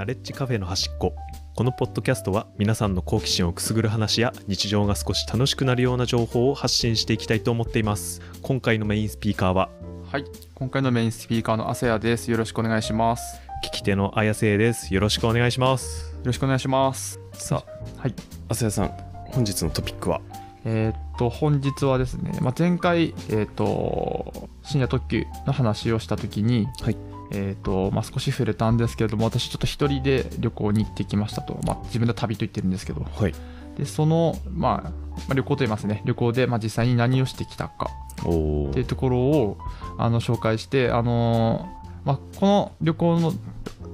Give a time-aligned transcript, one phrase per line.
[0.00, 1.14] ナレッジカフェの端っこ。
[1.54, 8.22] このポッドキャストは皆さんの好奇心をくすぐる話や日常が少し楽しくなるような情報を発信していきたいと思っています。
[8.40, 9.68] 今回のメインスピーカーは？
[10.10, 10.24] はい、
[10.54, 12.30] 今回のメインスピーカーのアセヤです。
[12.30, 13.36] よろしくお願いします。
[13.36, 14.94] よ聞き手の綾瀬です。
[14.94, 16.16] よろしくお願いします。
[16.24, 17.20] ろしくお願いします。
[17.34, 18.14] さあ、はい。
[18.48, 18.88] あさやさん
[19.32, 20.22] 本日のトピックは？
[20.64, 26.96] えーっと、本日はですね、まあ、前回、えーっと、深夜特急の話をしたときに、はい
[27.32, 33.34] えーっと、まあ、少し触れたんですけれども、私ちょっと一人で旅行に行ってきましたと、まあ、自分で旅と言ってるんですけど、はい。
[33.76, 34.92] で、その、まあ、ま
[35.30, 37.88] あ、旅行と言いますね、旅行で、まあ、実際に何をしてきたか。
[38.24, 39.58] おっていうところを
[39.96, 43.32] あの紹介して、あのーまあ、この旅行の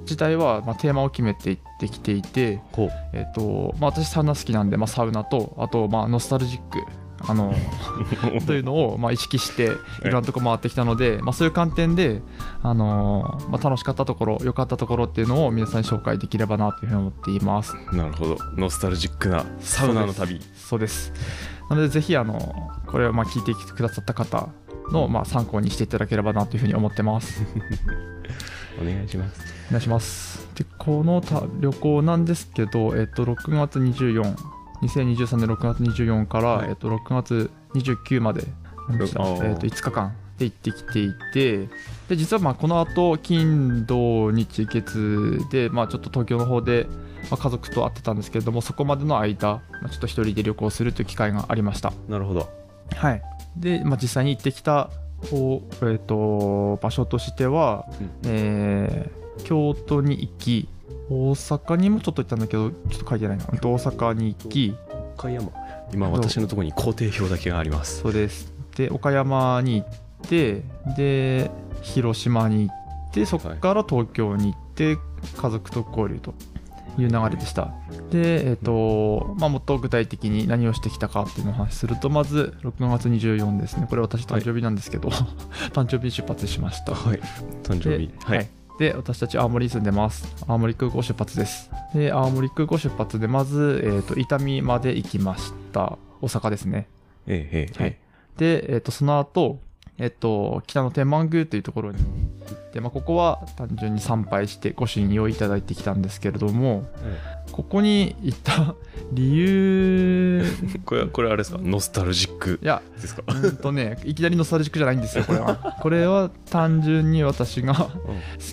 [0.02, 2.60] 自体は、まあ、テーマを決めていってきていて、
[3.12, 6.78] えっとまあ、私サウナ好きなんで、まあ、サウナとあと、まあ、ノスタルジック
[7.28, 7.54] あの
[8.46, 9.64] というのを、まあ、意識して
[10.02, 12.22] いろんなとこ回ってきたので、まあ、そういう観点で、
[12.62, 17.74] あのーまあ、楽しかったところ良かったところっていうのを皆さんに紹介できればなというふうに思っています。
[17.92, 21.12] なるほどノスタルジックなサウナの旅そうです。
[21.68, 22.38] なので、ぜひ、あの、
[22.86, 24.48] これをまあ聞いてくださった方
[24.92, 27.42] の、まあ、参考にしていただければなというふうに思ってます。
[28.80, 30.48] お願いしますお願いします。
[30.54, 34.36] で、このた旅行なんですけど、えっと、6月24、
[34.82, 36.68] 2023年6月24から、はい。
[36.70, 38.44] えっと、6月29まで、
[38.90, 41.68] えっと、5日間で行ってきていて、
[42.08, 46.86] で、実はまあ、この後、金、土、日、月で、まあ、ちょっと東京の方で、
[47.30, 51.92] まあ、家族と会ってたんですけれども、そこまでの間、まあ、ちょっと一人で旅行するという機会がありました。
[52.08, 52.48] なるほど。
[52.94, 53.22] はい、
[53.56, 54.90] で、まあ、実際に行ってきた
[55.32, 57.86] お、えー、と場所としては、
[58.24, 60.68] えー京都に行き
[61.08, 63.44] 大阪にもちょっと行ったんだけどちょっと書いてないな。
[63.44, 64.74] 大阪に行き
[65.14, 65.50] 岡山。
[65.92, 68.00] 今私のところに工程表だけがあります。
[68.00, 68.52] そうです。
[68.76, 70.62] で岡山に行って
[70.96, 71.50] で
[71.82, 74.98] 広島に行ってそこから東京に行って
[75.36, 76.34] 家族と交流と
[76.98, 77.72] いう流れでした。
[78.10, 83.86] でえっ、とまあもっと具体的に何をしてきたかっていうのをお話しするとまず6月24ですね。
[83.88, 85.08] これ私誕生日なんですけど、
[85.72, 86.94] 誕生日に出発しました。
[86.94, 87.20] はい。
[87.62, 88.08] 誕生日。
[88.08, 88.48] ではい、
[88.78, 90.44] で私たち青森に住んでます。
[90.46, 91.70] 青森空港出発です。
[91.94, 95.98] で青森空港出発でまず、えー、と伊丹まで行きました。
[96.20, 96.86] 大阪ですね。
[97.26, 97.96] ええええはい。
[98.36, 99.58] で、えー、とその後、
[99.98, 102.04] えっと北の天満宮というところに行
[102.54, 106.86] って、まあ、ここは単純に参拝してご朱印をいただいてきたんですけれども
[107.52, 108.74] ここに行った
[109.12, 110.25] 理由
[110.84, 111.58] これはこれあれですか？
[111.62, 115.56] ノスタルジックいやですか、うんとねいきなりノスタルジックじゃないんですよこれは。
[115.80, 117.90] これは単純に私が好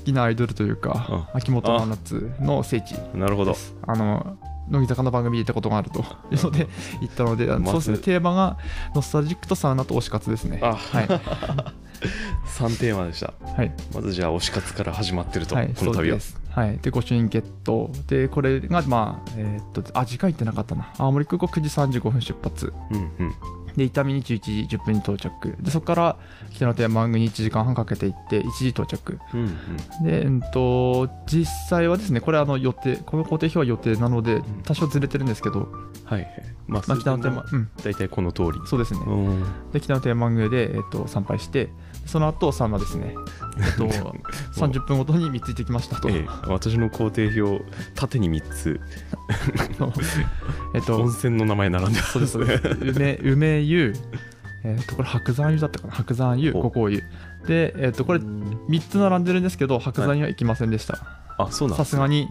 [0.06, 3.56] きなアイドルというか、秋元真夏の聖地なるほど。
[3.88, 4.38] あの
[4.70, 6.00] 乃木坂の番組で行ったことがあると。
[6.32, 6.68] いうので
[7.02, 8.58] 行ったので、そうですね、テーマが
[8.96, 10.60] ノスタルジックとサウナと推し活ですね。
[10.62, 11.08] あはい、
[12.58, 13.34] 3テーマでした。
[13.56, 16.18] はい、まずじゃあ推し活から始まってると、はい、この旅は。
[16.50, 17.90] はい、で、御朱印ゲット。
[18.08, 20.94] で、これが、まあ、えーっと、あ、時間行ってなかったな。
[21.00, 22.72] 青森空港9時35分出発。
[22.92, 23.34] うんうん
[23.76, 25.56] で、伊丹に11時10分に到着。
[25.60, 26.18] で、そこから
[26.52, 29.20] 北の天満宮に1時間半かけて行って、1時到着。
[29.34, 30.06] うんうん。
[30.06, 35.72] で、うんと、実際はですね、これあの予定、この工程表は予定なので、多少ずれてるんですけど、
[36.06, 36.44] はいはい。
[36.68, 38.52] まあまあ、北の天満、うん、大体この通り。
[38.66, 39.00] そうですね。
[39.06, 39.72] うん。
[39.72, 41.70] で北の天満宮で、えっと、参拝して
[42.06, 43.16] その後サウナですね、
[43.58, 43.88] えっと、
[44.56, 47.64] 30分ごとに見ついてきましたと、ええ私の工程表
[47.96, 48.82] 縦に3つ。
[50.76, 52.12] えっと 温泉の名前並んでます。
[52.14, 52.58] そうですそうで
[52.94, 53.00] す。
[53.00, 53.94] 梅梅湯
[54.64, 55.94] えっとこれ白山湯だったかな？
[55.94, 57.04] 白山湯お五香湯。
[57.48, 61.00] で、えっと、これ3つ並んでるんですけど白山湯は行きませんでした。
[61.38, 62.30] あそうなんさすがに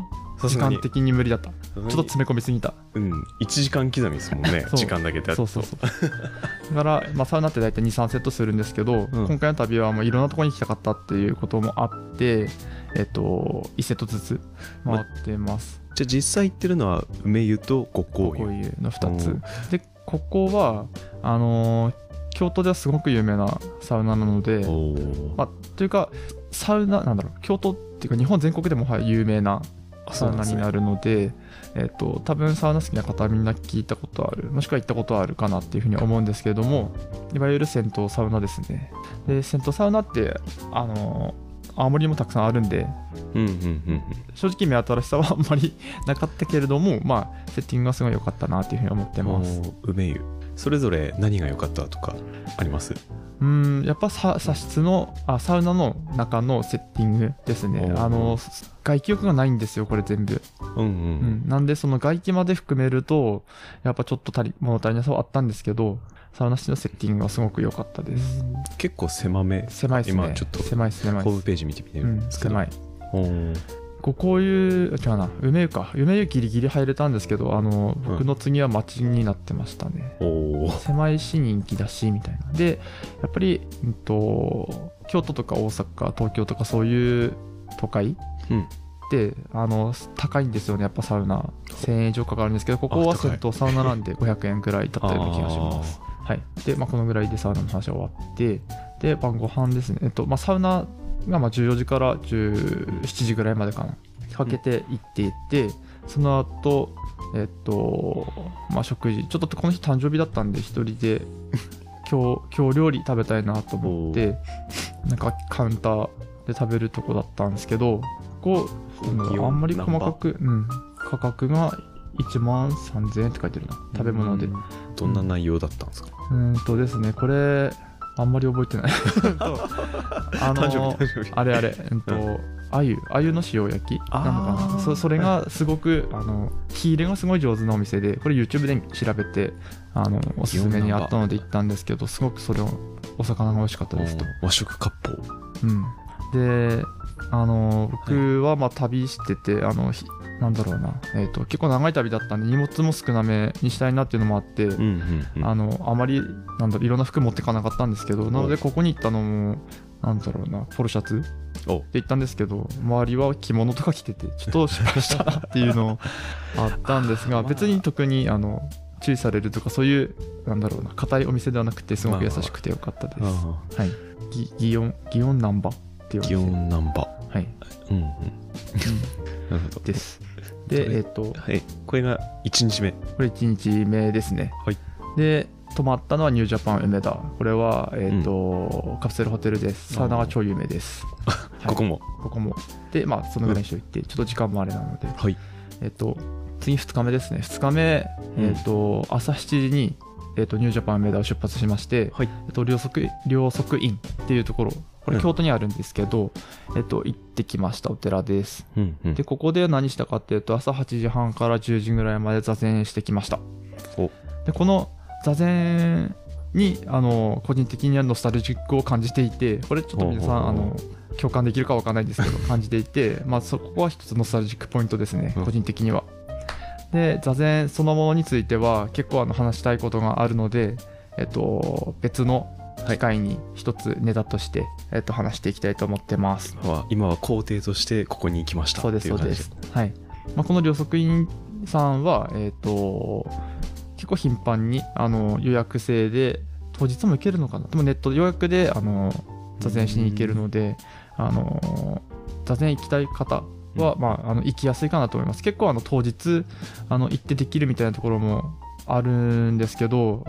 [0.48, 1.50] 時間的に無理だった。
[1.50, 2.74] ちょっと詰め込みすぎた。
[2.94, 3.12] うん。
[3.40, 4.66] 1時間刻みですもんね。
[4.74, 5.46] 時間だけでやっと。
[5.46, 6.74] そうそうそう。
[6.74, 9.26] だから、 まあ、サウナって大体23セットするんですけど、うん。
[9.26, 12.48] 今回の旅はもういろんなところに行きたかったっていうこともあって
[12.94, 14.40] えっと1セットずつ
[14.84, 15.80] 回ってます。
[15.94, 18.72] じゃあ実際行ってるのは梅湯と五香湯。
[18.80, 19.26] の2つ。
[19.26, 19.42] うん。
[19.70, 20.86] でここは
[21.22, 21.94] あのー
[22.34, 24.66] 京都ではすごく有名なサウナなので、
[25.36, 26.10] まあ、というか
[26.50, 29.62] サウナなんだろう京都っていうか日本全国でもはい有名なあ
[30.10, 31.32] サウナになるので
[31.74, 36.92] えっと多分サウナ好きな方はみんな聞いたことあるもしくは行ったことあるかなっていうふうに思うんですけれども
[37.34, 38.92] いわゆる銭湯サウナですね。
[39.26, 40.34] で銭湯サウナって
[40.72, 41.34] あの
[41.76, 42.86] 青森にもたくさんあるんで
[43.34, 43.48] うんうんう
[43.94, 44.02] ん
[44.34, 45.74] 正直目新しさはあんまり
[46.06, 50.20] なかったけれどもまあセッティングがすごい良かったなっていうふうに思ってうんます梅湯。
[50.54, 52.14] それぞれ何が良かったとか
[52.58, 52.94] あります？
[53.40, 57.92] うんやっぱさ茶室のあサウナの中のセッティングですね。
[57.96, 58.38] あの
[58.84, 61.42] 外気浴がないんですよこれ全部、うんううん。
[61.46, 63.44] ん、なんでその外気まで含めると
[63.82, 65.98] やっぱちょっと足り物足りなさはあったんですけど
[66.32, 68.44] サウナ室のセッティングはすごく良かったです、
[68.78, 69.66] 結構狭め。
[69.68, 70.24] 狭いですね。
[70.24, 70.62] 今ちょっと。
[70.62, 72.68] 狭い狭いホームページ見てみてうんるんですけど、狭い
[74.02, 75.30] こうこういう違うな。
[75.42, 75.90] 梅湯か。
[75.94, 82.52] 梅湯ギリギリ入れたんですけどあの僕の次は町になってましたね、おお狭いし人気だしみたいな。
[82.52, 82.80] で
[83.20, 87.34] やっぱり、うん、と京都とか大阪東京とかそういう
[87.78, 88.16] 都会
[88.50, 88.66] うん
[89.12, 91.52] ってあの高いんですよねやっぱサウナ。
[91.68, 96.00] 1000円以上かかるんですけどここは銭湯サウナなんで500円くらいだったような気がします。
[96.24, 96.40] はい。
[96.64, 98.60] で、まあ、このぐらいでサウナの話は終わって
[99.00, 99.98] で晩ご飯ですね。
[100.02, 100.86] えっとまあサウナ
[101.28, 103.94] がまあ14時から17時ぐらいまでかな。
[104.34, 105.68] かけて行っていって
[106.06, 106.94] その後
[107.34, 108.32] えっと
[108.70, 109.26] まあ食事。
[109.28, 111.22] ちょっとこの日誕生日だったんで一人で。
[112.10, 114.36] 今日今日料理食べたいなと思って
[115.06, 116.10] なんかカウンター
[116.46, 118.02] で食べるとこだったんですけど
[118.42, 118.68] ここ
[119.44, 120.66] あんまり細かく、うん、
[120.96, 121.72] 価格が
[122.18, 123.78] 1万3000円って書いてるな。
[123.96, 124.46] 食べ物で。
[124.46, 124.62] うん
[124.96, 126.10] どんな内容だったんですか？
[126.30, 127.72] うーんとですねこれ
[128.16, 128.92] あんまり覚えてない。
[130.40, 130.96] あの
[131.34, 131.76] あれあれ。
[131.90, 132.40] うんと
[132.70, 134.78] あゆあゆの塩焼きなのかな。
[134.80, 139.52] そそれがすごくあの火入れがすごい上手なお店でこれ YouTube で調べて
[139.94, 142.68] あのおすすめにあったので行ったんですけどすごくそれを
[143.18, 145.18] お魚が美味しかったですと、和食割烹。
[145.64, 145.84] うん、
[146.78, 146.84] で
[147.32, 150.04] あの僕はまあ旅しててあのひ
[150.38, 155.44] なんだろうな、えー、と結構長い旅だったんで荷物も少なめにしたいなっていうのもあって、うんうんうん。
[155.46, 156.20] あのあまり
[156.58, 159.56] なんだろういろんな服持ってかなかったんですけどなのでここに行ったのも
[160.02, 161.24] なんだろうなポロシャツ
[161.66, 161.78] お。
[161.90, 165.98] で行ったんですけど周りは着物とか着ててちょっと失敗したなっていうの
[166.58, 167.42] あったんですまあ。
[167.42, 168.68] が別に特にあの
[169.00, 170.14] 注意されるとかそういう
[170.46, 173.90] なんだろうな硬いお店ではなくてすごく優しくてよかったです、あはい。
[174.32, 175.70] ギギオンギオンナンバ
[176.12, 177.48] っていうおあ気店温ナンバはい、
[177.90, 178.04] うんうん。
[179.50, 179.80] なるほど。
[179.80, 180.20] です。
[180.68, 181.32] でえっ、と。
[181.34, 181.62] はい。
[181.86, 182.92] これが1日目。
[182.92, 184.52] これ1日目ですね。
[184.66, 184.76] はい。
[185.16, 187.12] で泊まったのはニュージャパン梅田。
[187.12, 189.94] これは、えっとカプセルホテルです。
[189.94, 192.00] サウナが超有名です、は いここも。
[192.22, 192.54] ここも。
[192.92, 195.08] でまあそのぐらいにしておいて、ちょっと時間もあれなので。
[195.08, 195.36] はい。
[195.80, 196.18] えっと
[196.60, 197.40] 次2日目ですね。
[197.42, 198.06] 2日目、
[198.36, 198.44] うん。
[198.44, 199.96] えっと朝7時に、
[200.36, 202.28] えっとニュージャパン梅田を出発しまして、はい。
[202.46, 204.72] えっと両足両足院っていうところ
[205.04, 206.32] これうん京都にあるんですけど、
[206.76, 208.66] えっと行ってきましたお寺です。
[208.76, 209.14] うんうん。
[209.14, 213.38] でここで何したかっていうと朝8時半から10時ぐらいまで座禅してきました。
[213.96, 214.10] お。
[214.46, 214.90] でこの
[215.24, 216.14] 座禅
[216.54, 220.76] にあの個人的にはノスタルジックを感じていてこれちょっと皆さんあの
[221.18, 225.44] 共感できるかわかんないんですけど 感じていて、まあ、そこは一つノスタルジックポイントですねうん。
[225.44, 226.04] 個人的には。
[226.92, 230.76] で座禅そのものについては結構あの話したいことがあるので、
[231.16, 232.54] えっと、別の
[232.88, 236.56] 機会に一つネタとして、えっと、話していきたいと思ってます。
[236.58, 238.80] は今は工程としてここに行きました。
[238.80, 239.50] そうです、そうです。
[239.72, 239.92] はい。
[240.36, 241.28] まあ、この両足院
[241.66, 243.26] さんは、えっ、と、
[243.96, 246.40] 結構頻繁にあの予約制で、
[246.72, 247.68] 当日も行けるのかな？
[247.68, 249.12] でもネットで予約であの
[249.60, 250.76] 座禅しに行けるので、
[251.16, 252.02] あの
[252.44, 253.44] 座禅行きたい方
[253.76, 255.42] は、まあ、あの行きやすいかなと思います。
[255.42, 256.44] 結構あの当日
[256.88, 260.24] あの行ってできるみたいなところもあるんですけど、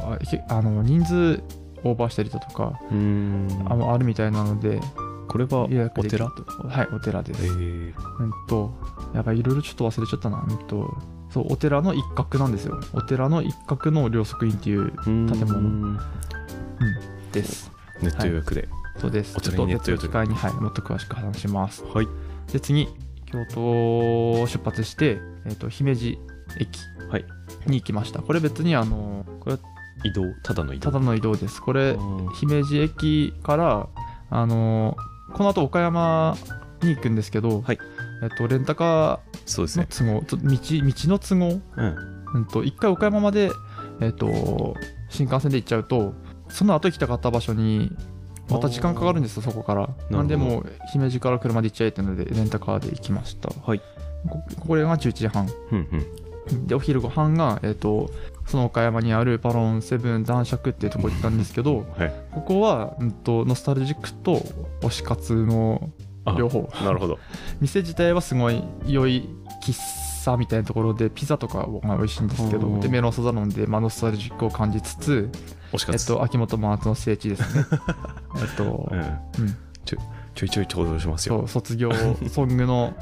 [0.49, 1.43] あの人数
[1.83, 4.79] オーバーしたりだとか、あのあるみたいなので、
[5.27, 5.63] これは
[5.97, 6.27] お寺？
[6.27, 7.45] はい、お寺です。
[7.45, 8.73] えーうんと、
[9.13, 10.45] やばい、いろいろちょっと忘れちゃったな。
[10.47, 10.97] うんと、
[11.29, 12.79] そう、お寺の一角なんですよ。
[12.93, 15.97] お寺の一角の両足院っていう建物うん
[17.31, 17.71] です。
[18.01, 19.35] ネット予約でそうです。
[19.37, 21.83] おちょっと寺にネット機会に、はい、もっと詳しく話します。
[21.85, 22.07] はい
[22.51, 22.87] で、次、
[23.25, 23.61] 京都
[24.41, 26.19] を出発して、えっ、と、姫路
[26.59, 27.25] 駅はい
[27.65, 28.21] に行きました。
[28.21, 29.59] これ別に、あの、これは
[30.03, 30.91] 移動ただの移動。
[30.91, 31.61] ただの移動です。
[31.61, 32.33] こあれ、ー。
[32.33, 33.87] 姫路駅から、
[34.29, 34.97] あの、
[35.33, 36.35] この後岡山
[36.81, 37.79] に行くんですけど、はい。
[38.21, 39.87] えっと、レンタカーのそうですね。
[39.89, 40.59] 都合、ちょっと道道
[41.09, 41.61] の都合？
[41.77, 42.13] うん。
[42.35, 43.51] うんと、一回岡山まで、
[44.01, 44.75] えっ、と、
[45.09, 46.13] 新幹線で行っちゃうと、
[46.49, 47.91] その後行きたかった場所に、
[48.49, 49.89] また時間かかるんですよ、そこから。
[50.09, 50.17] ど。
[50.17, 53.49] なんで、もう、姫路から車で行っちゃえってので、レンタカーで行きました。
[53.49, 53.81] はい。
[54.27, 55.47] ここれが11時半。
[55.71, 56.32] うんうん
[56.65, 58.09] で、お昼ご飯が、えっ、と、
[58.45, 62.13] その岡山にあるバロンセブン男爵っていうところ行ったんですけど、はい。
[62.31, 64.37] ここは、うんと、ノスタルジックと
[64.81, 65.89] 推し活の
[66.25, 66.69] あ両方。
[66.83, 67.19] なるほど。
[67.61, 69.29] 店自体はすごい良い
[69.61, 69.73] 喫
[70.23, 75.29] 茶みたいなところでピザとかが美味しいんですけどでメロンソダ飲んで、まあ、ノスタルジックを感じつつ、
[75.73, 77.65] えっと、秋元真夏の聖地ですね。
[78.41, 78.99] えっと、うん。
[78.99, 81.45] うん、ちょいちょい登場しますよ。
[81.47, 81.91] 卒業
[82.29, 82.93] ソングの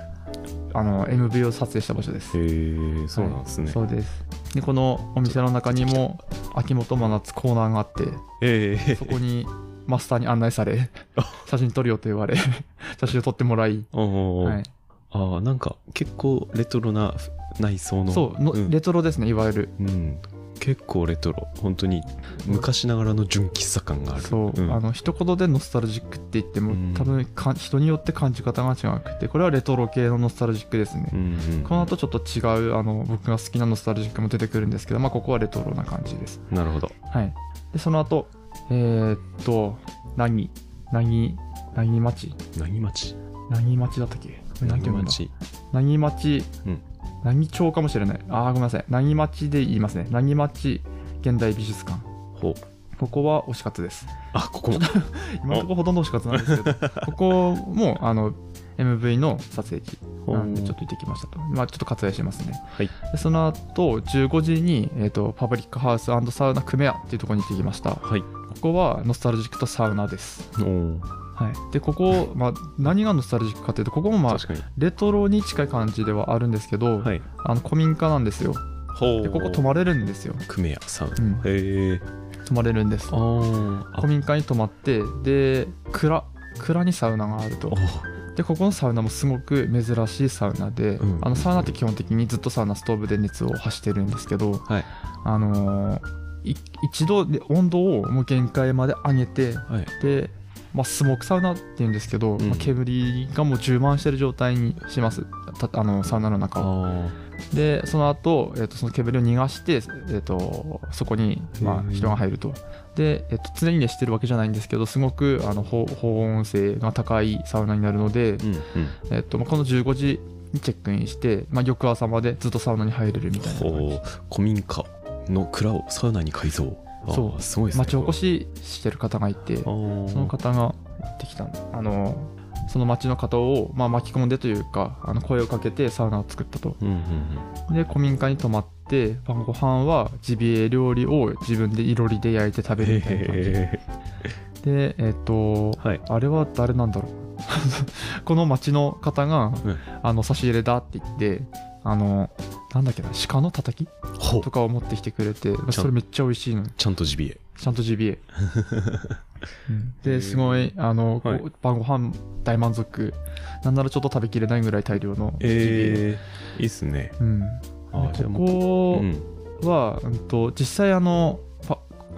[0.73, 2.37] あの MV を撮影した場所です。
[2.37, 3.65] へえそうなんですね。
[3.65, 3.73] はい。
[3.73, 4.25] そうです。
[4.55, 6.19] でこのお店の中にも
[6.55, 8.03] 秋元真夏コーナーがあって
[8.41, 9.45] ええそこに
[9.87, 10.89] マスターに案内され
[11.47, 12.35] 写真撮るよと言われ
[12.99, 14.63] 写真を撮ってもらい、はい、
[15.11, 17.15] ああなんか結構レトロな
[17.59, 18.11] 内装の。
[18.11, 18.69] そうの、ん。
[18.69, 19.69] レトロですねいわゆる。
[19.79, 20.17] うん
[20.61, 21.47] 結構レトロ。
[21.57, 22.03] 本当に
[22.45, 24.21] 昔ながらの純喫茶感がある。
[24.21, 24.71] そう、ん。
[24.71, 26.93] あの一言でノスタルジックって言っても、うん。
[26.93, 36.39] 多分か人によって感じ方が違くてこれはレトロ系のノスタルジックですね、うんうんこの後ちょっと違うあの僕が好きなノスタルジックも出てくるんですけど、まあ、ここはレトロな感じです。
[36.51, 36.91] なるほど。
[37.11, 37.33] はい。
[37.73, 38.27] でその後
[38.69, 39.77] えー、っと
[40.15, 40.49] 何
[40.91, 41.37] 何
[41.75, 42.35] 何町？
[42.57, 43.15] 何町？
[43.49, 44.43] 何町だったっけ？
[44.61, 45.31] 何町？
[45.71, 46.81] 何町、うん
[47.23, 48.19] 何町かもしれない。
[48.29, 48.85] あーごめんなさい。
[48.89, 50.07] 何町で言いますね。
[50.11, 50.81] 何町
[51.21, 51.99] 現代美術館。
[52.35, 52.53] ほう。
[52.99, 54.05] ここは推し活です。
[54.33, 54.79] あここも。
[55.43, 58.33] 今のところほとんど推し活なんですけど ここもあの
[58.77, 59.97] MV の撮影地
[60.27, 61.39] なんでちょっと行ってきましたと。
[61.39, 62.59] まあちょっと割愛しますね。
[62.77, 62.89] はい。
[63.11, 66.15] でその後15時に、えー、とパブリックハウスサ
[66.49, 67.91] ウナクメアっていうところに行ってきました。
[67.91, 68.23] こはい。
[68.61, 70.49] こはノスタルジックとサウナです
[71.35, 71.73] はい。
[71.73, 74.37] でここ、まあ、何がノスタルジックかというとここもまあ
[74.77, 77.21] レトロに近い感じではあるんですけど、はい。
[77.45, 78.53] あの古民家なんですよ。
[78.95, 82.01] ほでここ泊まれるんですよ、クメアサウナ、うん、へえ。
[82.45, 83.07] 泊まれるんです。
[83.07, 86.25] 古民家に泊まってで蔵
[86.59, 87.69] 蔵にサウナがあると。
[87.69, 87.75] お
[88.35, 91.19] でここのサウナもすごく珍しいサウナで、うん。
[91.21, 94.85] あのサウナって基本的にずっとサウナストーブで熱を発してるんですけど、はい。
[95.23, 99.85] あのーい一度で温度をもう限界まで上げてはい。
[100.01, 100.31] で、
[100.73, 102.49] まあ、スモークサウナっていうんですけど、うん。
[102.49, 105.25] まあ、煙がもう充満してる状態にします。
[105.59, 106.85] たあのサウナの中を。
[106.85, 107.09] あ
[107.53, 112.53] でその後、えっとその煙を逃がして、えっとそこに、まあ、人が入ると。
[112.95, 118.89] で、えっと常に熱してるわけじゃないんですけどすごくあの保保温性が高いサウナになるので、ーうんうん。
[119.11, 120.19] えっとまあこの15時
[120.53, 124.85] にチェックインして、まあ、翌朝までずっとサウナに入れるみたいな古民家
[125.29, 127.41] の蔵をサウナに改造そう。
[127.41, 127.85] すごいですね。
[127.85, 132.15] 町おこししてる方がいてその方が行ってきたんあの
[132.67, 136.75] その町の方を、まあ、巻き込んでというかあの声をかけてサウナを作ったと。
[136.81, 136.95] うんうん
[137.69, 137.75] うん。
[137.75, 143.49] で古民家に泊まって晩ご飯はジビエ料理を自分でいろりで焼いて食べるみたいな感じ。
[143.49, 143.79] へ
[144.63, 146.01] でえっ、と、はい。
[146.07, 147.11] あれは誰なんだろう。
[148.23, 149.77] この町の方が、うん。
[150.03, 151.41] あの差し入れだって言って
[151.83, 152.29] あの
[152.73, 153.87] なんだっけな鹿のたたき？
[154.43, 157.37] とかを持ってきてくれてそれめっちゃ美味しいのちゃんとジビエ。
[157.57, 158.19] ちゃんとジビエ、
[159.69, 159.93] うん。
[160.03, 161.43] ですごいあの、はい。
[161.61, 162.11] 晩ご飯
[162.43, 163.13] 大満足。
[163.63, 167.11] なんならちょっと食べきれないぐらい大量のジビエ、えー、いいっすね。
[167.19, 171.50] うん、でここうんは、うん、と実際あのパ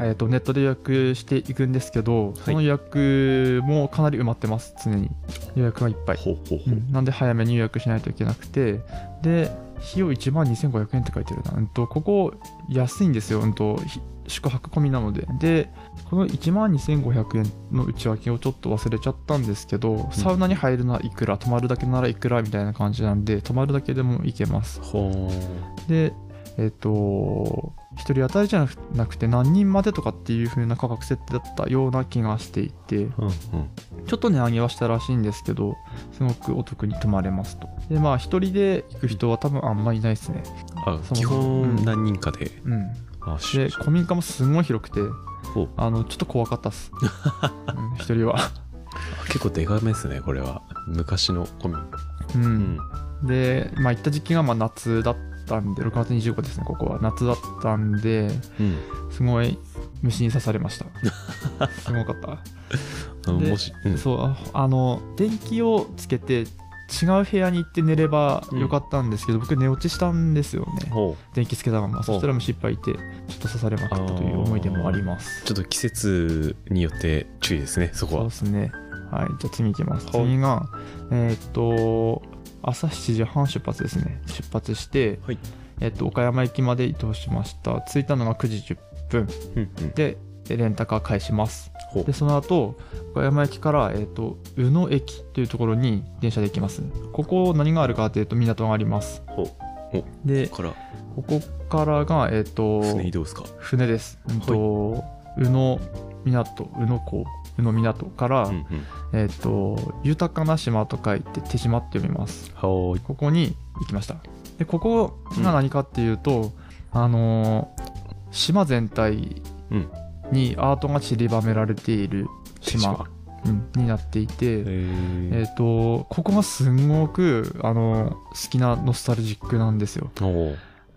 [0.04, 5.10] えー、とネットで予約していくんですけど、その予約もかなり埋まってます常に。
[5.56, 6.92] 予約がいっぱい、ほうほうほう、うん。
[6.92, 8.82] なんで早めに予約しないといけなくて。
[9.22, 9.52] で
[9.84, 12.34] 費用1万2500円って書いてるな、うん、とここ
[12.70, 15.28] 安いんですよ、うん、とひ宿泊込みなので。
[15.40, 15.70] で
[16.10, 24.80] この1万2500円の内訳をちょっと忘れちゃったんですけど、サウナに入るのはいくら泊まるだけならいくらみたいな感じなんで泊まるだけでも行けます。
[24.82, 25.30] ほ
[25.90, 26.14] で
[26.58, 33.34] えっ、と1人当たりじゃなくて何人までとかっていう風な価格設定だったような気がしていてううんうん。
[34.08, 35.76] ちょっと値上げはしたらしいんですけど
[36.12, 37.68] すごくお得に泊まれますと。
[37.90, 40.44] でまあ1人で行く人は多分あんまいないですね。
[40.86, 42.94] あそも基本何人かで、うん。
[43.54, 45.00] で古民家もすごい広くて
[45.78, 46.92] あのちょっと怖かったっす、
[47.74, 48.36] うん、1人は。
[48.38, 48.52] あ
[49.28, 50.62] 結構デカめですねこれは。
[50.88, 51.80] 昔のコミう
[52.36, 52.44] うん。
[52.76, 52.78] ん
[53.24, 55.16] でまあ行った時期がまあ夏だっ
[55.46, 57.00] たんで6月25ですねここは。
[57.02, 58.78] 夏だったんでうん。
[59.12, 59.58] すごい
[60.02, 60.86] 虫に刺されました。
[61.82, 63.32] すごかった。
[63.32, 66.46] であもし、うん、そうああの電気をつけて
[67.02, 70.90] 違う部屋に行って寝ればよかったんですけど、僕寝落ちしたんですよね。
[70.92, 72.04] ほ電気つけたまま。
[72.04, 73.00] そしたら虫いっぱいいてちょっ
[73.40, 75.44] と刺されまくったという思い出もあります。
[75.44, 78.22] うちょっと季節によって注意ですねそこは。
[78.22, 78.72] そうですね。
[79.12, 79.28] はい。
[79.40, 80.06] じゃあ次行きます。
[80.08, 80.68] はい次が
[81.12, 82.22] えーっと
[82.64, 84.22] 朝7時半出発ですね。
[84.28, 85.38] 出発して、はい。
[85.80, 87.82] えーっと岡山駅まで移動しました。
[87.82, 88.78] 着いたのが9時10
[89.10, 89.28] 分。
[89.56, 89.92] うんうん。
[89.92, 90.18] で
[90.50, 91.72] レンタカー返します。
[92.06, 92.76] でその後
[93.12, 96.82] 岡山駅から、えー、と宇野駅というところに電車で行きます。
[97.14, 99.24] ここ何があるかというと港があります。
[99.28, 99.48] ほ
[100.26, 100.64] でこ
[101.16, 101.40] こ
[101.70, 102.06] から。
[102.06, 103.44] が、えー、と船移動ですか？
[103.60, 105.04] 船です、うんと
[105.38, 105.80] 宇野
[106.26, 107.26] 港宇野港
[107.58, 108.66] 宇野港から、うんうん。
[109.14, 112.52] えっ、と豊かな島と書いて手島って読みます。
[112.56, 113.00] はーい。
[113.02, 114.16] ここに行きました。
[114.58, 116.52] でここが何かっていうと、
[116.92, 117.84] あのー
[118.32, 119.42] 島全体
[119.72, 119.90] うん。
[120.32, 122.28] にアートが散りばめられている
[122.62, 123.08] 島、
[123.46, 130.10] うんになっていて、へえーっ、とここがすんごくあの好きなノスタルジックなんですよ。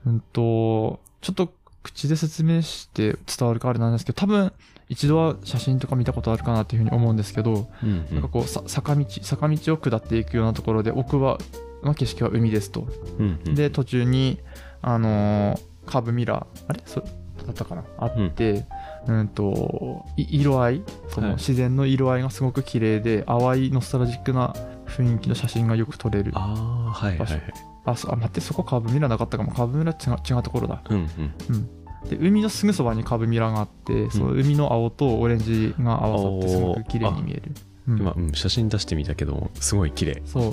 [0.06, 4.52] うんとちょっと口で説明して伝わるかあれなんですけど多分
[4.88, 11.38] 一度は写真とか見たことあるかなっていうふうに思うんですけど、うんなんかこうさ坂道坂道を下っていくようなところで奥は
[11.82, 12.86] の景色は海ですと。
[13.18, 13.54] うんうん。
[13.54, 14.38] で途中に
[14.82, 16.82] あのーカーブミラーあれ？
[16.84, 17.84] そだったかな？
[17.98, 18.66] あって、
[19.06, 20.82] うん、とい色合い？
[21.08, 21.36] そのはい。
[21.36, 24.52] 自然の色合いがすごく綺麗で、淡いノスタルジックな
[24.86, 27.42] 雰囲気の写真がよく撮れるああはいはいはい。
[27.84, 29.52] あそあ待ってそこカーブミラーなかったかも。
[29.52, 30.82] カーブミラー違う違うところだ。
[30.90, 30.98] うん。
[30.98, 31.70] うん
[32.10, 37.42] で海のすぐそばにカーブミラーがあって、その海の青とオレンジが合わさってすごく綺麗に見える、
[37.88, 37.98] うん。
[37.98, 40.22] 今、うん、写真出してみたけどすごい綺麗。
[40.25, 40.44] そう。
[40.44, 40.52] うん。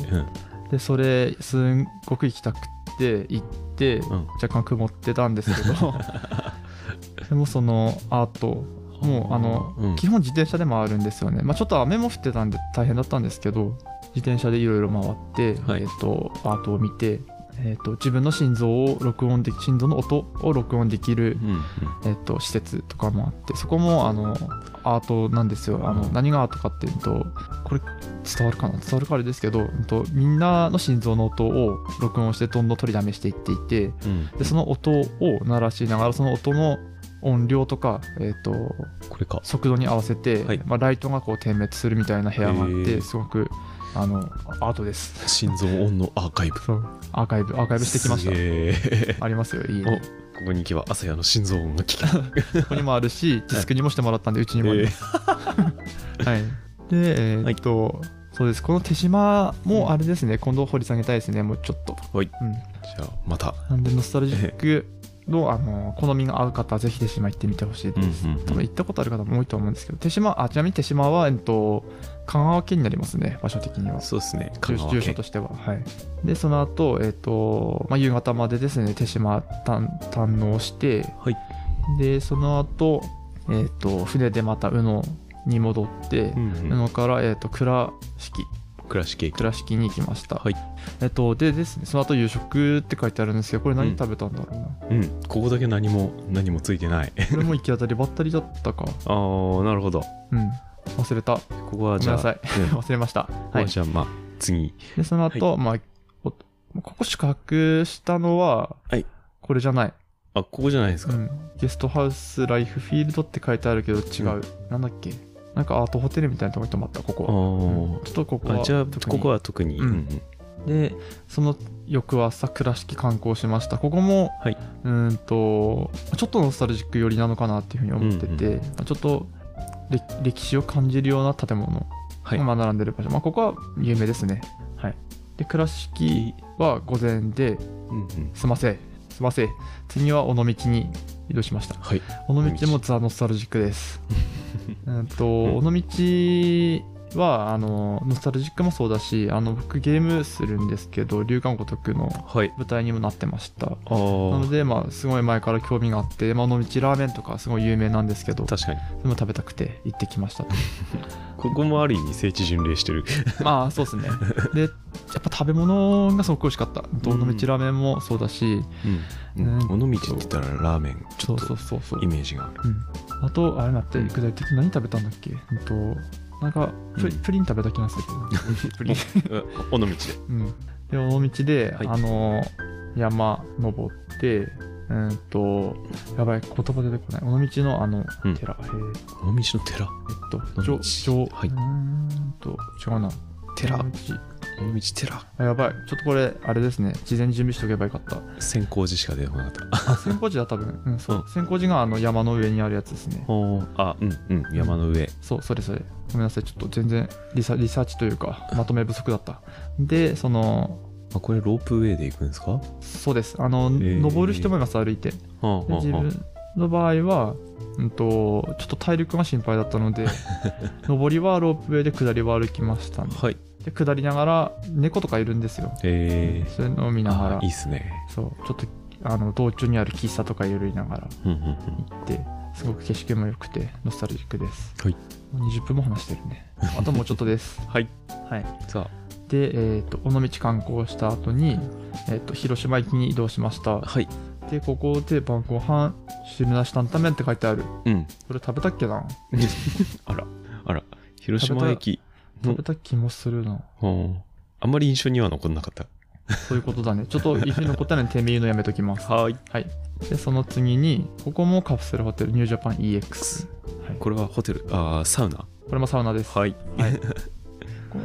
[0.72, 2.60] でそれすんごく行きたくっ
[2.98, 3.45] て行っ
[3.75, 4.27] て、うん。
[4.41, 5.93] 若干曇ってたんですけど。
[7.29, 8.65] でもそのアート
[9.01, 9.95] もうあの、うん。
[9.95, 13.77] 基本自転車で回るんですよね、まあ、ちょっと雨も降ってたんで大変だったんですけど
[14.15, 15.81] 自転車でいろいろ回って、はい。
[15.83, 17.19] えっとアートを見て、
[17.60, 21.62] えっと自分の心臓を録音でき心臓の音を録音できる、うんうん。
[22.05, 24.36] えっと施設とかもあってそこもあの
[24.83, 25.79] アートなんですよ。
[25.83, 26.13] あの、うん。
[26.13, 27.25] 何がアートかっていうと
[27.63, 27.81] これ
[28.24, 28.79] 伝わるかな？
[28.79, 34.27] 伝わるかあれですけど、うんと、みんなの心臓の音を録音してどんどん取りだめしていっていてうん。
[34.38, 35.03] でその音を
[35.45, 36.77] 鳴らしながらその音の
[37.22, 39.39] 音量とか、えっとこれか。
[39.43, 40.62] 速度に合わせて、はい。
[40.65, 43.01] まあ、ライトがこう点滅するみたいな部屋があっへてー。
[43.01, 43.50] すごく
[43.95, 44.19] あの
[44.59, 45.27] アートです。
[45.29, 46.55] 心臓音のアーカイブ。
[47.12, 49.23] アーカイブアーカイブしてきました。
[49.23, 52.17] ありますよいいおここに行けば朝夜の心臓音が聞け
[52.57, 52.63] る。
[52.63, 55.03] ここにもあるしディスクにもしてもらったんでうちにもあります。
[56.25, 56.43] はい。
[56.89, 58.01] で、えーっと、
[58.33, 58.63] そうです。
[58.63, 61.95] この手島もあれですね、今度掘り下げたいですね、もうちょっと。
[62.17, 62.29] はい。
[62.41, 62.53] うん。
[62.53, 63.53] じゃあまた。
[63.69, 64.85] なんで、ノスタルジック
[65.27, 68.25] の、あの、好みが合う方はぜひ手島行ってみてほしいです。
[68.25, 71.84] うんうんうん多分行ったことある方も多いと思うんですけど、手島、あ、ちなみに手島は、えっと、
[72.25, 74.01] 香川県になりますね、場所的には。
[74.01, 75.50] そうですね香住住所としては。
[75.50, 75.84] はい。
[76.24, 81.38] で、その後、えっと、まあ、夕方までですね、手島堪堪能して、はい
[81.98, 83.01] で、その後、
[83.50, 85.03] えっと、船でまた宇野
[85.46, 88.46] に戻って、うん宇野から、えっと倉敷
[88.89, 89.35] 倉敷駅。
[89.35, 90.55] 倉敷に行きました、はい。
[91.01, 94.59] えっとでですねその後夕食って書いてあるんですけどこれ何食べたんだろう
[94.89, 95.21] な、うん。
[95.27, 97.11] ここだけ何も何もついてない。
[97.31, 98.85] これも行き当たりばったりだったか。
[99.05, 100.03] ああなるほど。
[100.31, 100.51] うん。
[100.97, 101.37] 忘れた。
[101.37, 102.61] ここはじゃあごめんなさい。
[102.63, 102.69] うん。
[102.69, 103.23] こ 忘れました。
[103.23, 104.07] こははいじゃあまあ
[104.39, 104.73] 次。
[104.97, 105.75] でその後、まあ
[106.23, 106.31] お
[106.81, 109.05] ここ宿泊したのは、はい。
[109.41, 109.93] これじゃない、
[110.33, 111.13] あここじゃないですか。
[111.13, 115.13] うん、ゲストハウスライフフィールドって書いてあるけど違う、うなんだっけ？
[115.55, 117.96] なんかアートホテルみたいなとこに泊まったここあは、うん。
[117.98, 119.18] ーちょっとここはあじゃあ特に。
[119.18, 119.77] ここは特に。
[119.77, 119.87] うん。
[119.87, 120.22] うん
[120.66, 120.96] で
[121.27, 123.77] その翌朝倉敷観光しました。
[123.77, 124.57] ここも、はい。
[124.85, 129.27] うーんとちょっとノスタルジック寄りなのかなっていうふうに思ってて、ちょっと
[129.89, 131.85] 歴歴史を感じるような建物
[132.24, 132.37] はい。
[132.37, 134.39] がまあ並んでる場所、まあ、ここは有名ですね。
[134.77, 134.96] はい。
[135.35, 137.57] で倉敷は午前で
[137.89, 138.31] うんうん。
[138.33, 138.77] すいません。
[139.09, 139.50] すいません。
[139.89, 140.89] 次は尾道に
[141.29, 141.75] 移動しました。
[141.79, 142.01] はい。
[142.27, 144.01] 尾道もザ・ノスタルジックです。
[144.86, 145.81] うんとうん尾道
[147.19, 152.53] はあのノスタルジックもそうだしあの僕ゲームするんですけど龍岩如くのはい。
[152.57, 153.67] 舞台にもなってました。
[153.67, 153.99] あなあ
[154.39, 158.79] のでまあすごい前から興味があって、まあ、尾道ラーメンとかすごい有名なんですけど確かに。
[158.79, 160.49] それも食べたくて行ってきましたと。
[161.37, 163.03] ここもある意味聖地巡礼してる。
[163.43, 164.03] まあそうですね。
[164.53, 164.69] でやっ
[165.21, 166.81] ぱ食べ物がすごく美味しかった。
[166.81, 168.61] 尾道うんラーメンもそうだし、
[169.37, 169.45] うん。
[169.45, 169.71] うん。
[169.71, 172.69] 尾道って言ったらラーメンちそうょっとそうそうそうイメージがある。
[173.19, 175.31] うん、あとあれ待ってうん具体的に何食べたんだっけ？
[175.31, 175.57] うん
[175.95, 175.97] と
[176.44, 177.12] なんかプ,、うん。
[177.22, 178.72] プリン食べた気がするけど。
[178.77, 178.96] プリン。
[179.72, 179.94] 尾道で。
[180.29, 180.53] うん、
[180.90, 181.88] で尾道で、はい。
[181.88, 182.44] あの
[182.96, 184.48] 山登って
[184.90, 185.75] うんと
[186.18, 187.22] やばい言葉出てこない。
[187.24, 188.36] 尾道のあのうん。
[188.36, 188.79] 寺、えー。
[189.24, 189.86] 尾道の寺？
[189.86, 191.50] えっと上上はい。
[191.50, 193.10] うーんと違うな。
[193.56, 193.77] 寺。
[193.77, 193.90] 尾道
[194.61, 195.72] 尾道寺あやばい。
[195.87, 196.94] ちょっとこれあれですね。
[197.05, 198.22] 事前に準備しておけばよかった。
[198.42, 199.92] 千光寺しか出てこなかった。
[199.92, 201.24] あ千光寺だ多分うんそう、うん。
[201.27, 203.24] 千光寺があの山の上にあるやつですね。
[203.27, 203.68] おー。
[203.77, 204.55] あうんうん。
[204.55, 205.09] 山の上。
[205.22, 205.81] そうそれそれ。
[206.11, 206.44] ごめんなさい。
[206.44, 209.42] ちょっと全然リサリサーチというかまとめ不足だった。
[209.79, 210.79] でその
[211.16, 212.51] あこれロープウェイで行くんですか？
[212.53, 213.35] はそうです。
[213.39, 214.00] あの、ー。
[214.00, 215.13] 登る人もいます歩いて。
[215.42, 217.33] あはあはあで自分の場合は、
[217.79, 220.05] うん、とちょっと体力が心配だったので
[220.87, 223.09] 上りはロープウェイで下りは歩きましたね。
[223.20, 225.71] はいで下りながら猫とかいるんですよ。
[225.83, 227.37] えそういうのを見ー、ながら。
[227.37, 227.91] あいいっすね。
[228.09, 228.47] そう。
[228.47, 228.65] ちょっと
[229.03, 234.73] あの道中にある喫茶とか寄りながら行ってすごく景色も良くてノスタルジックです。
[234.81, 234.95] はい。
[235.33, 236.45] もう20分も話してるね。
[236.77, 237.61] あともうちょっとです。
[237.67, 237.87] はい。
[238.29, 238.45] はい。
[238.67, 238.87] さ
[239.27, 241.59] で、えー、と尾道観光した後に、
[242.09, 243.73] えー、と広島駅に移動しました。
[243.73, 244.07] あはい。
[244.49, 245.93] でここで晩ご飯
[246.37, 247.63] 汁なし担々麺って書いてある。
[247.85, 248.05] うん。
[248.27, 249.03] これ食べたっけな？
[250.05, 250.25] あら。
[250.65, 250.83] あら。
[251.19, 251.99] 広島駅
[252.44, 253.62] 食べた気もするな。
[253.82, 254.22] うん。
[254.60, 255.86] あんまり印象には残んなかった。
[256.48, 257.06] そういうことだね。
[257.06, 259.12] ちょっと一緒に残ったのにてめえのやめときます。
[259.12, 259.38] はい。
[259.50, 259.66] はい。
[260.10, 263.48] でその次にここもカプセルホテルニュージャパン EX、
[263.86, 265.46] はい、ここれはホテルあーサウナ。
[265.72, 266.38] れもサウナです。
[266.38, 266.56] はい。
[266.77, 267.00] はい、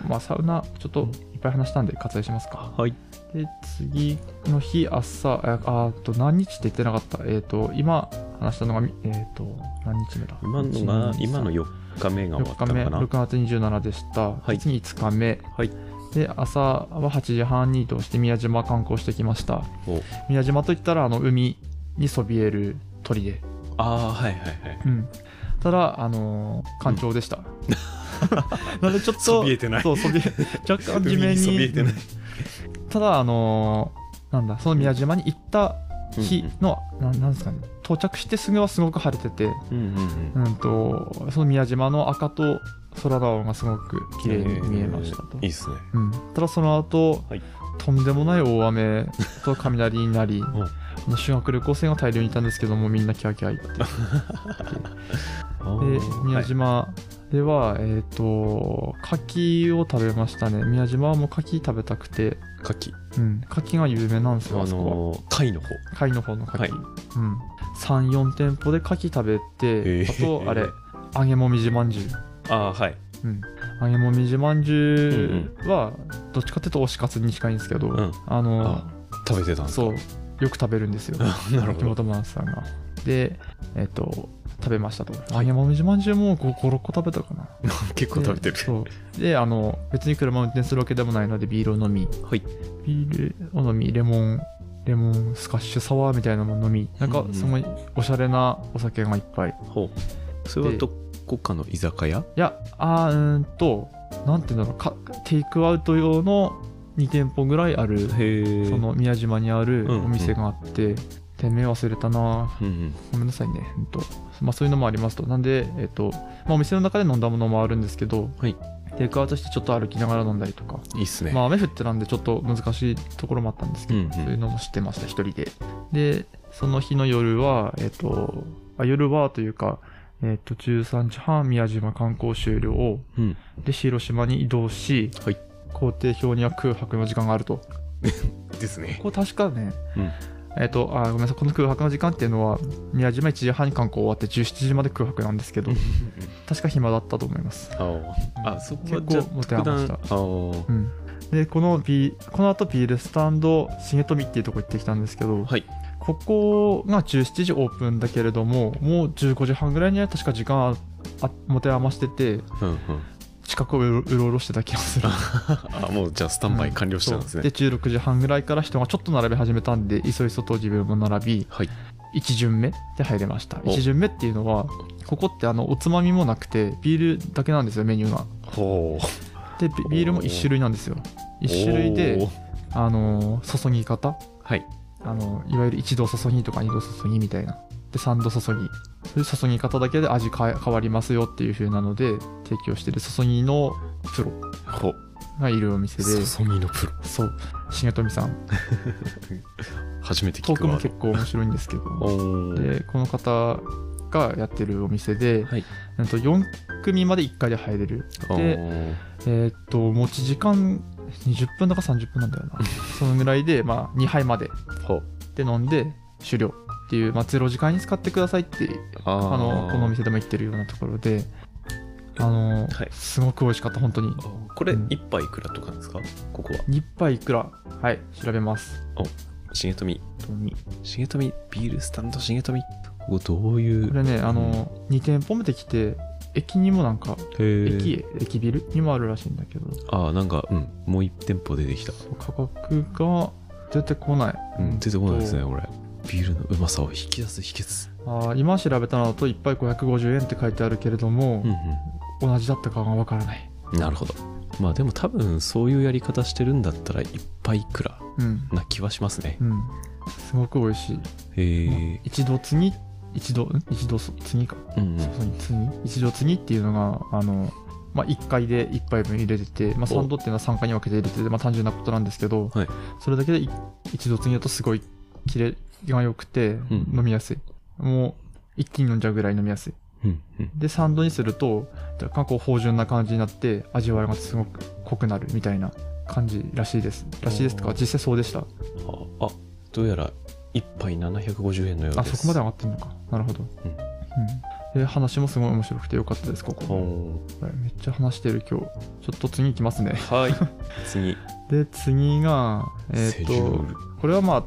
[0.09, 2.72] まあサウナちょっといっぱい話したんで割愛しますか。
[2.77, 2.94] はい。
[3.35, 3.46] で
[3.77, 7.20] 次の日朝あああと何日って言ってなかった。
[7.24, 10.37] えっ、と今話したのがみえっ、と何日目だ？
[10.42, 11.64] 今のが1今の4
[11.98, 14.58] 日目が終わった4日目のかな6月27でした、はい。
[14.58, 15.40] 次5日目。
[15.56, 15.70] はい。
[16.14, 19.64] で朝は8時半に移動して宮島観光してきました。
[19.87, 20.00] お。
[20.28, 21.58] 宮島といったらあの海
[21.96, 23.40] にそびえる鳥で、
[23.76, 24.80] ああはいはいはい。
[24.87, 25.08] うん、
[25.61, 27.38] ただあのー干潮でした、
[28.80, 29.82] なのでちょっとそびえてない。
[29.82, 30.22] そうそびえ
[30.70, 31.92] 若干地面海にそにびえてない。
[31.92, 32.88] うん。
[32.88, 33.98] ただあのー
[34.30, 35.76] なんだその宮島に行った
[36.12, 37.58] 日の、なんなんですかね
[37.88, 40.44] 到着してすぐはすごく晴れてて、うんうんうん。
[40.44, 42.61] うん、とその宮島の赤と
[43.03, 45.77] 空の青がすごく綺麗に見えましたと、いいっすね。
[45.94, 47.42] うん、ただその後、はい。
[47.79, 49.07] とんでもない大雨
[49.44, 50.44] と雷になり ん。
[50.44, 50.68] あ
[51.09, 53.79] の修学旅行生が大量にいたんですけどもみんなキャーキャー言って。
[55.98, 56.88] で宮島
[57.30, 59.14] ではえっ、と牡
[59.70, 60.64] 蠣を食べましたね。
[60.64, 62.38] 宮島はもう牡蠣食べたくて。
[62.64, 63.40] 牡蠣うん。
[63.50, 65.66] 牡蠣が有名なんですよあのー貝の方。
[65.94, 66.70] 貝の方の牡蠣、はい。
[66.70, 67.38] うん、
[67.80, 70.40] 34店舗で牡蠣食べへてー。
[70.40, 70.66] あとあれ
[71.14, 72.06] 揚げもみじまんじゅう。
[72.48, 72.96] ああはい。
[73.24, 73.40] うん、
[73.82, 75.92] 揚げもみじまんじゅうは
[76.32, 78.12] どっちかっていうと推し活に近いんですけど、うん。
[78.26, 78.82] あの
[79.26, 79.86] 食べてたんですか？
[79.86, 79.94] そう。
[80.40, 81.18] よく食べるんですよ。
[81.52, 81.74] なるほど。
[81.74, 82.62] 木本真さんが。
[83.04, 83.38] で
[83.74, 84.28] えっ、と
[84.60, 85.12] 食べましたと。
[85.34, 87.48] 揚げもみじまんじゅうも56個食べたかな。
[87.94, 88.54] 結構食べてる。
[88.56, 88.84] でそ
[89.16, 89.20] う。
[89.20, 92.08] であの別に車運転するわけでもないのでビールを飲み。
[92.24, 92.42] はい。
[92.86, 94.40] ビールを飲みレモン
[94.84, 96.88] レモンスカッシュサワーみたいなのも飲み。
[96.98, 97.34] なんかうんうん。
[97.34, 99.54] すごいおしゃれなお酒がいっぱい。
[99.68, 100.48] ほう。
[100.48, 100.90] それはど
[101.26, 102.18] こかの居酒屋？
[102.18, 103.88] いや、あーうーんと、
[104.26, 104.78] なんていうんだろう。
[104.78, 104.94] か、
[105.24, 106.52] テイクアウト用の
[106.96, 108.08] 2店舗ぐらいある、
[108.68, 110.04] その宮島にあるうん。
[110.06, 110.94] お店があって、
[111.36, 112.50] 店名忘れたな。
[112.60, 112.94] うんうん。
[113.12, 113.60] ごめんなさいね。
[113.76, 114.00] ほんと
[114.40, 115.27] まあそういうのもありますと。
[115.27, 116.11] なんで、えっと、
[116.46, 118.57] まあお店の中で飲んだものもあるんですけど、はい。
[118.96, 121.33] テイクアウトしてちょっと歩きながら飲んだりとか、いいっすね。
[121.33, 124.12] まあ雨降ってたんでちょっと難しいところもあったんですけど、うんうん。
[124.12, 125.51] そういうのも知ってました、一人で。
[125.92, 128.44] で、その日の夜は、えっと、
[128.77, 129.79] あ夜はというか、
[130.22, 133.37] えっと、13時半宮島観光終了うん。
[133.64, 135.37] で、広島に移動し、はい。
[135.72, 137.61] 工程表には空白の時間があると。
[138.61, 138.98] ですね。
[139.03, 140.11] ここ確かね、うん
[140.56, 142.58] えっと、あ、ごめんなさい、この空白の時間っていうのは、
[142.92, 145.72] 宮島1時半に観光終わって17時まで空白なんですけど、
[146.48, 147.70] 確か暇だったと思います。
[147.72, 150.16] あそこは結構持て余した。
[150.16, 150.90] うん。
[151.30, 155.64] で、このビー、この後ビールスタンド、重富っていうとこ行ってきたんですけど、はい。
[156.00, 160.74] ここが17時オープンだけれども、もう15時半ぐらいには確か時間あ
[161.20, 162.78] あ持て余してて、うんうん
[163.48, 165.08] 近くをうろうろしてた気がする。
[165.82, 167.42] あもうじゃあスタンバイ完了したんですね。
[167.42, 167.50] そう。
[167.50, 171.70] で、16時半ぐらいから人がちょっと並び始めたんで、いそいそと自分も並び、はい。
[172.14, 173.58] 1巡目で入れました。
[173.64, 173.70] お。
[173.70, 174.66] 1巡目っていうのは、
[175.06, 178.26] ここってあのおつまみもなくて、ビールだけなんですよ、メニューが。
[178.54, 179.61] ほう。
[179.61, 180.96] で、ビビールも1種類なんですよ。
[181.40, 182.28] 1種類おでー、
[182.72, 184.14] あのー注ぎ方。
[184.42, 184.64] はい。
[185.00, 187.56] あのいわゆる1度注ぎとか2度注ぎみたいな
[187.92, 188.68] で3度注ぎ。
[189.09, 193.72] そういう注ぎ方だけで味変わりますよっていう風なので提供してる注ぎの
[194.14, 194.33] プロ
[195.40, 196.05] がいるお店で。
[196.24, 196.92] 注ぎのプロ。
[197.03, 197.37] そう。
[197.70, 198.37] 重富さん。
[200.03, 202.55] 初めてトークも聞くワー結構面白いんですけど。
[202.57, 203.61] でこの方
[204.11, 205.64] がやってるお店で、はい。
[206.09, 206.42] と4
[206.83, 208.07] 組まで1回で入れる。
[208.29, 208.94] おでー
[209.27, 210.83] えーっと持ち時間
[211.27, 212.59] 20分だか30分なんだよな。
[212.98, 214.51] そのぐらいで、まあ、2杯まで。
[215.35, 216.53] で飲んで終了
[216.88, 218.70] っていう、まあ、ゼロ時間に使ってくださいって
[219.05, 221.22] あのこのお店でも言ってるようなところで
[222.16, 222.88] あの、はい。
[222.90, 224.12] すごく美味しかった本当に。
[224.57, 224.87] これうん。
[224.90, 226.01] 一杯いくらとかですか？
[226.33, 226.59] ここは。
[226.68, 227.46] 1杯いくら。
[227.81, 228.83] はい調べます。
[229.55, 230.01] 重富。
[230.83, 232.61] 重富ビールスタンド重富。
[232.61, 232.66] こ
[233.11, 233.88] こどういう？
[233.88, 235.96] これねあの2店舗目で来て
[236.35, 239.66] 駅にもなんかへ駅駅ビルにもあるらしいんだけど。
[239.92, 240.68] ああなんかうん。
[240.87, 241.92] もう一店舗出てきた。
[242.18, 243.31] 価格が
[243.70, 245.48] 出てこない、うん出てこないですねと。
[245.51, 245.62] これ
[246.11, 247.90] ビールのうまさを引き出す秘訣。
[248.06, 251.48] あー今調べたのだと1杯550円って書いてあるけれどもう、
[252.26, 253.50] ん同じだったかがわからない。
[253.72, 254.14] うんなるほど。
[254.61, 258.48] まあでも多分そういうやり方してるんだったら一杯いくらうん。
[258.52, 259.37] な気はしますね。
[259.40, 259.62] うん。
[260.08, 260.96] すごく美味しい。
[261.37, 262.72] へえ一度次
[263.14, 263.44] 一度？
[263.44, 263.62] ん？
[263.70, 264.56] 一度そ次か。
[264.76, 265.34] うんうん。
[265.38, 267.52] 次一度次っていうのがあの
[267.94, 270.04] まあ、1回で1杯分入れてて、まあ、お。
[270.04, 272.68] 3度っていうのは3回に分けて入れてて、まあ、単純なことなんですけど、はい。
[273.00, 273.50] それだけでい
[273.92, 274.82] 一度次だとすごい
[275.26, 275.54] キレ
[275.86, 276.86] が良くてん。
[276.94, 277.38] 飲みやすい、
[277.78, 278.14] もう
[278.56, 279.74] 一気に飲んじゃうぐらい飲みやすい。
[280.56, 281.68] で3度にすると
[282.00, 285.72] 若干こう芳醇な感じになって味わいがすごく濃くなるみたいな
[286.06, 287.06] 感じらしいです。
[287.20, 288.40] らしいですとか実際そうでした。
[288.40, 288.42] あ
[289.20, 289.28] あ
[289.72, 290.10] どうやら
[290.54, 292.12] 一杯750円のようです。
[292.12, 292.88] あそこまで上がってんのか。
[293.10, 293.44] なるほど。
[293.64, 293.70] うん。
[293.70, 294.80] うん。
[294.80, 297.20] で話もすごい面白くてよかったですここ。
[297.62, 298.66] めっちゃ話してる今日。
[298.66, 299.92] ちょっと次行きますね。
[300.10, 300.34] はい。
[300.86, 301.16] 次。
[301.50, 303.76] で次がえっ、とル。
[304.00, 304.44] これはまあ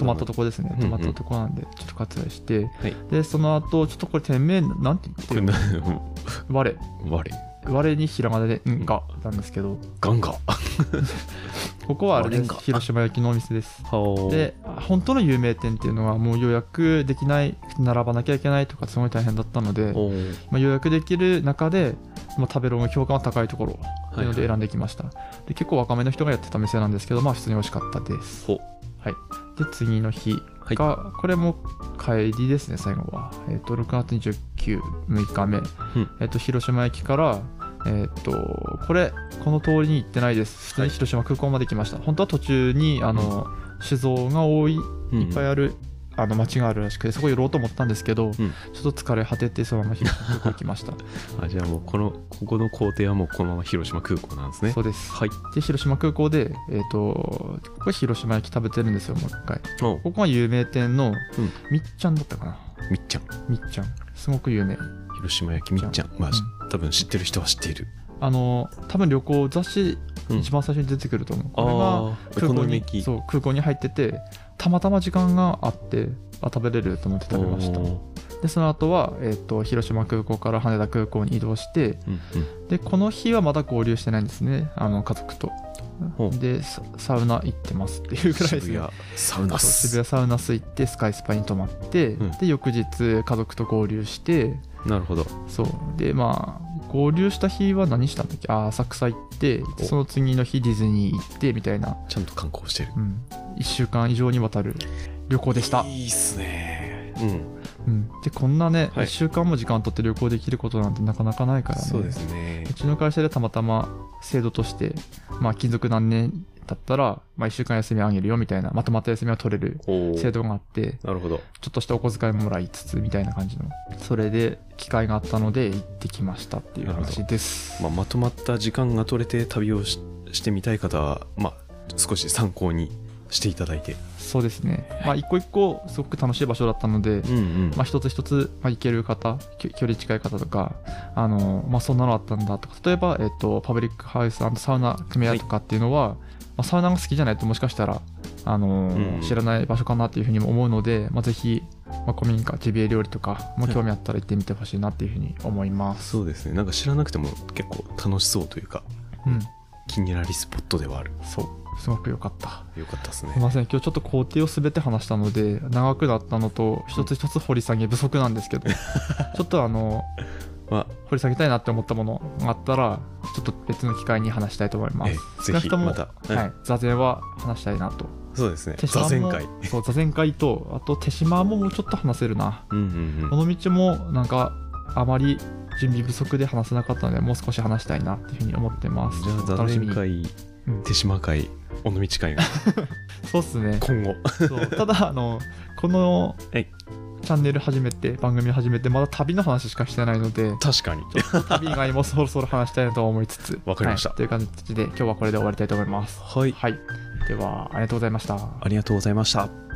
[0.00, 0.74] 止まったとこですね。
[0.78, 2.96] 止まったとこなんでちょっと割愛して、はい。
[3.10, 5.54] でその後ちょっとこれ店名なんて言ってな
[6.50, 6.76] 我。
[7.08, 7.30] 我。
[7.64, 8.84] 我にひらがなで「ん。
[8.84, 9.78] が」なんですけど。
[10.00, 10.34] ガンガ。
[11.86, 12.54] ここはあれです。
[12.60, 13.82] 広島焼きのお店です。
[13.84, 14.54] はで
[14.88, 19.92] 本当の有名店っていうのはもう予約できない並ばなきゃいけないとかすごい大変だったので、
[20.50, 21.96] まあ、予約できる中で、
[22.38, 23.78] まあ、食べログ評価が高いところ
[24.12, 24.24] ってい。
[24.24, 25.04] うのではい選んできました、
[25.46, 28.46] で結構若めの人がやってた店なんですけどまあ普通に美味しかったです。
[28.46, 28.60] ほ
[28.98, 30.42] はいで次の日
[30.74, 31.56] が、これも
[32.02, 35.60] 帰りですね最後は、えっと6月296日目、
[36.20, 37.40] えっと広島駅から
[37.86, 38.32] えっと
[38.86, 39.12] これ
[39.44, 40.68] この通りに行ってないです。
[40.68, 43.46] 普通に広島空港まで来ました、本当は途中にあの、
[43.80, 44.78] 酒造が多いい
[45.30, 45.74] っぱいいある、
[46.16, 48.32] あの町があるらしくてそこ寄ろうと思ったんですけど、ん。
[48.34, 50.92] ちょっと疲れ果ててそのまま広島 空港行きました。
[51.40, 54.72] あじゃあもうこのここの工程はもうこのまま広島空港なんですね。
[54.72, 55.12] そうです。
[55.12, 55.30] はい。
[55.54, 59.60] で広島空港でえっ、とこれ広島焼き食べてるんですよもう一回。
[59.82, 61.14] おここが有名店の、
[61.70, 62.56] みっちゃんだったかな。
[62.90, 63.22] みっちゃん。
[63.48, 63.86] みっちゃん。
[64.14, 64.76] すごく有名。
[65.16, 66.10] 広島焼きみっちゃん。
[66.18, 66.32] まあ、う
[66.68, 67.86] 多分知ってる人は知っている。
[68.20, 69.98] あの多分旅行雑誌
[70.30, 70.38] うん。
[70.38, 74.20] 一番最初に出てくると思う、これが空港にそう空港に入ってて
[74.62, 76.08] たまたま時間があって
[76.40, 77.80] あ食べれると思って食べました。
[78.42, 82.68] でその後は、えー、と広島空港から羽田空港に移動してうんうん。
[82.68, 84.70] でこの日はまだ合流してないんですね。
[84.76, 85.50] あの家族と。
[86.38, 88.78] でササウナ行ってますっていうぐらいですね。
[88.78, 89.88] 渋谷サウナス。
[89.88, 92.30] 渋谷サウナス行ってスカイスパに泊まって、うん。
[92.38, 92.84] で翌日
[93.24, 95.26] 家族と合流してなるほど。
[95.48, 95.66] そう。
[95.96, 98.46] でまあ合流した日は何したんだっけ？
[98.52, 99.82] あー浅草行ってお。
[99.82, 102.92] その次の日ディズニー行ってみたいな、ちゃんと観光してる。
[102.96, 103.22] うん、
[103.56, 104.76] 1週間以上にわたる
[105.28, 107.14] 旅行でした、いいっすね。
[107.18, 107.52] うん。
[107.84, 109.06] うん、でこんなね、はい。
[109.06, 111.84] 1週間も時間取って旅行できることなんてなかなかないからね。
[111.84, 112.64] そうですね。
[112.70, 113.88] うちの会社でたまたま
[114.20, 114.94] 制度として、
[115.40, 119.80] まあ、勤続何年経ったら、まあ、1週間休みあげるよみたいなまとまった休みを取れる
[120.16, 121.40] 制度があってなるほど。
[121.60, 123.64] ちょっとしたお小遣いももらいつつみたいな感じの
[123.98, 127.82] それで機会があったので行ってきましたっていう話です。
[127.82, 129.98] まあ、まとまった時間が取れて旅をし
[130.32, 131.54] してみたい方は、まあ、
[131.96, 132.90] 少し参考に
[133.30, 133.96] していただいて。
[134.18, 134.86] そうですね。
[135.04, 137.72] まあ一個一個すごく楽しい場所だったので、うんうん。
[137.76, 140.74] まあ、一つ一つ、まあ、行ける方距離近い方とか
[141.14, 146.18] あの、まあ、そんなのあったんだとか例えば、えっと、パブリックハウスサウナ組合とかっていうのは、ま
[146.62, 148.00] あ、サウナが好きじゃないともしかしたら
[148.44, 149.20] あの、うん。
[149.22, 151.62] 知らない場所かなっていうふうにも思うので、まあ、ぜひ、
[152.06, 156.54] まあ、古民家ジビエ料理とかも興味あったら行ってみてほしいなっていうふうに思います、そうですね。
[156.54, 158.82] なんか知らなくても結構楽しそうというか
[159.26, 159.40] うん、
[159.86, 161.12] 気になりスポットではある。
[161.22, 161.62] そう。
[161.78, 162.64] すごく良かった。
[162.78, 163.62] よかったですすいねません。
[163.64, 168.68] 今日ちょっと工程を全て話したので長くなったのと一つ一つ掘り下げ不足なんですけど
[169.36, 170.04] ちょっとあの
[170.72, 173.00] ま掘り下げたいなって思ったものがあったら
[173.34, 175.12] ちょっと別の機会に話したいと思いあ、ます。
[175.12, 176.36] えぜ少なくともひまた、うん。
[176.36, 178.06] はい、座禅は話したいなと。
[178.34, 178.76] そうですね。
[178.78, 179.46] 座禅会。
[179.64, 182.64] そう座禅会とあと手島ももうちょっと話せるな。
[182.70, 182.78] うん
[183.22, 184.52] うんこの道もなんか
[184.94, 185.38] あまり
[185.80, 189.22] 準備不足で話せなかったのでもう少し話したいなっていうふうに思ってます。
[189.22, 190.22] じゃあ座禅会
[190.68, 190.82] うん。
[190.84, 191.50] 手島会
[191.84, 192.42] 尾道会が。
[193.30, 193.78] そうっすね。
[193.86, 195.38] 今 後そうただあの
[195.80, 196.68] このはい
[197.22, 201.02] チャンネル始めて番組始めてまだ旅の話しかしてないので確かに。
[201.48, 204.10] 旅以外もそろそろ話したいなと思いつつ わかりました。
[204.10, 206.20] はいという感じで今日はこれで終わりたいと思います。
[206.22, 206.52] はい。
[206.52, 206.78] はい。
[207.28, 208.34] ではありがとうございました。
[208.34, 209.71] ありがとうございました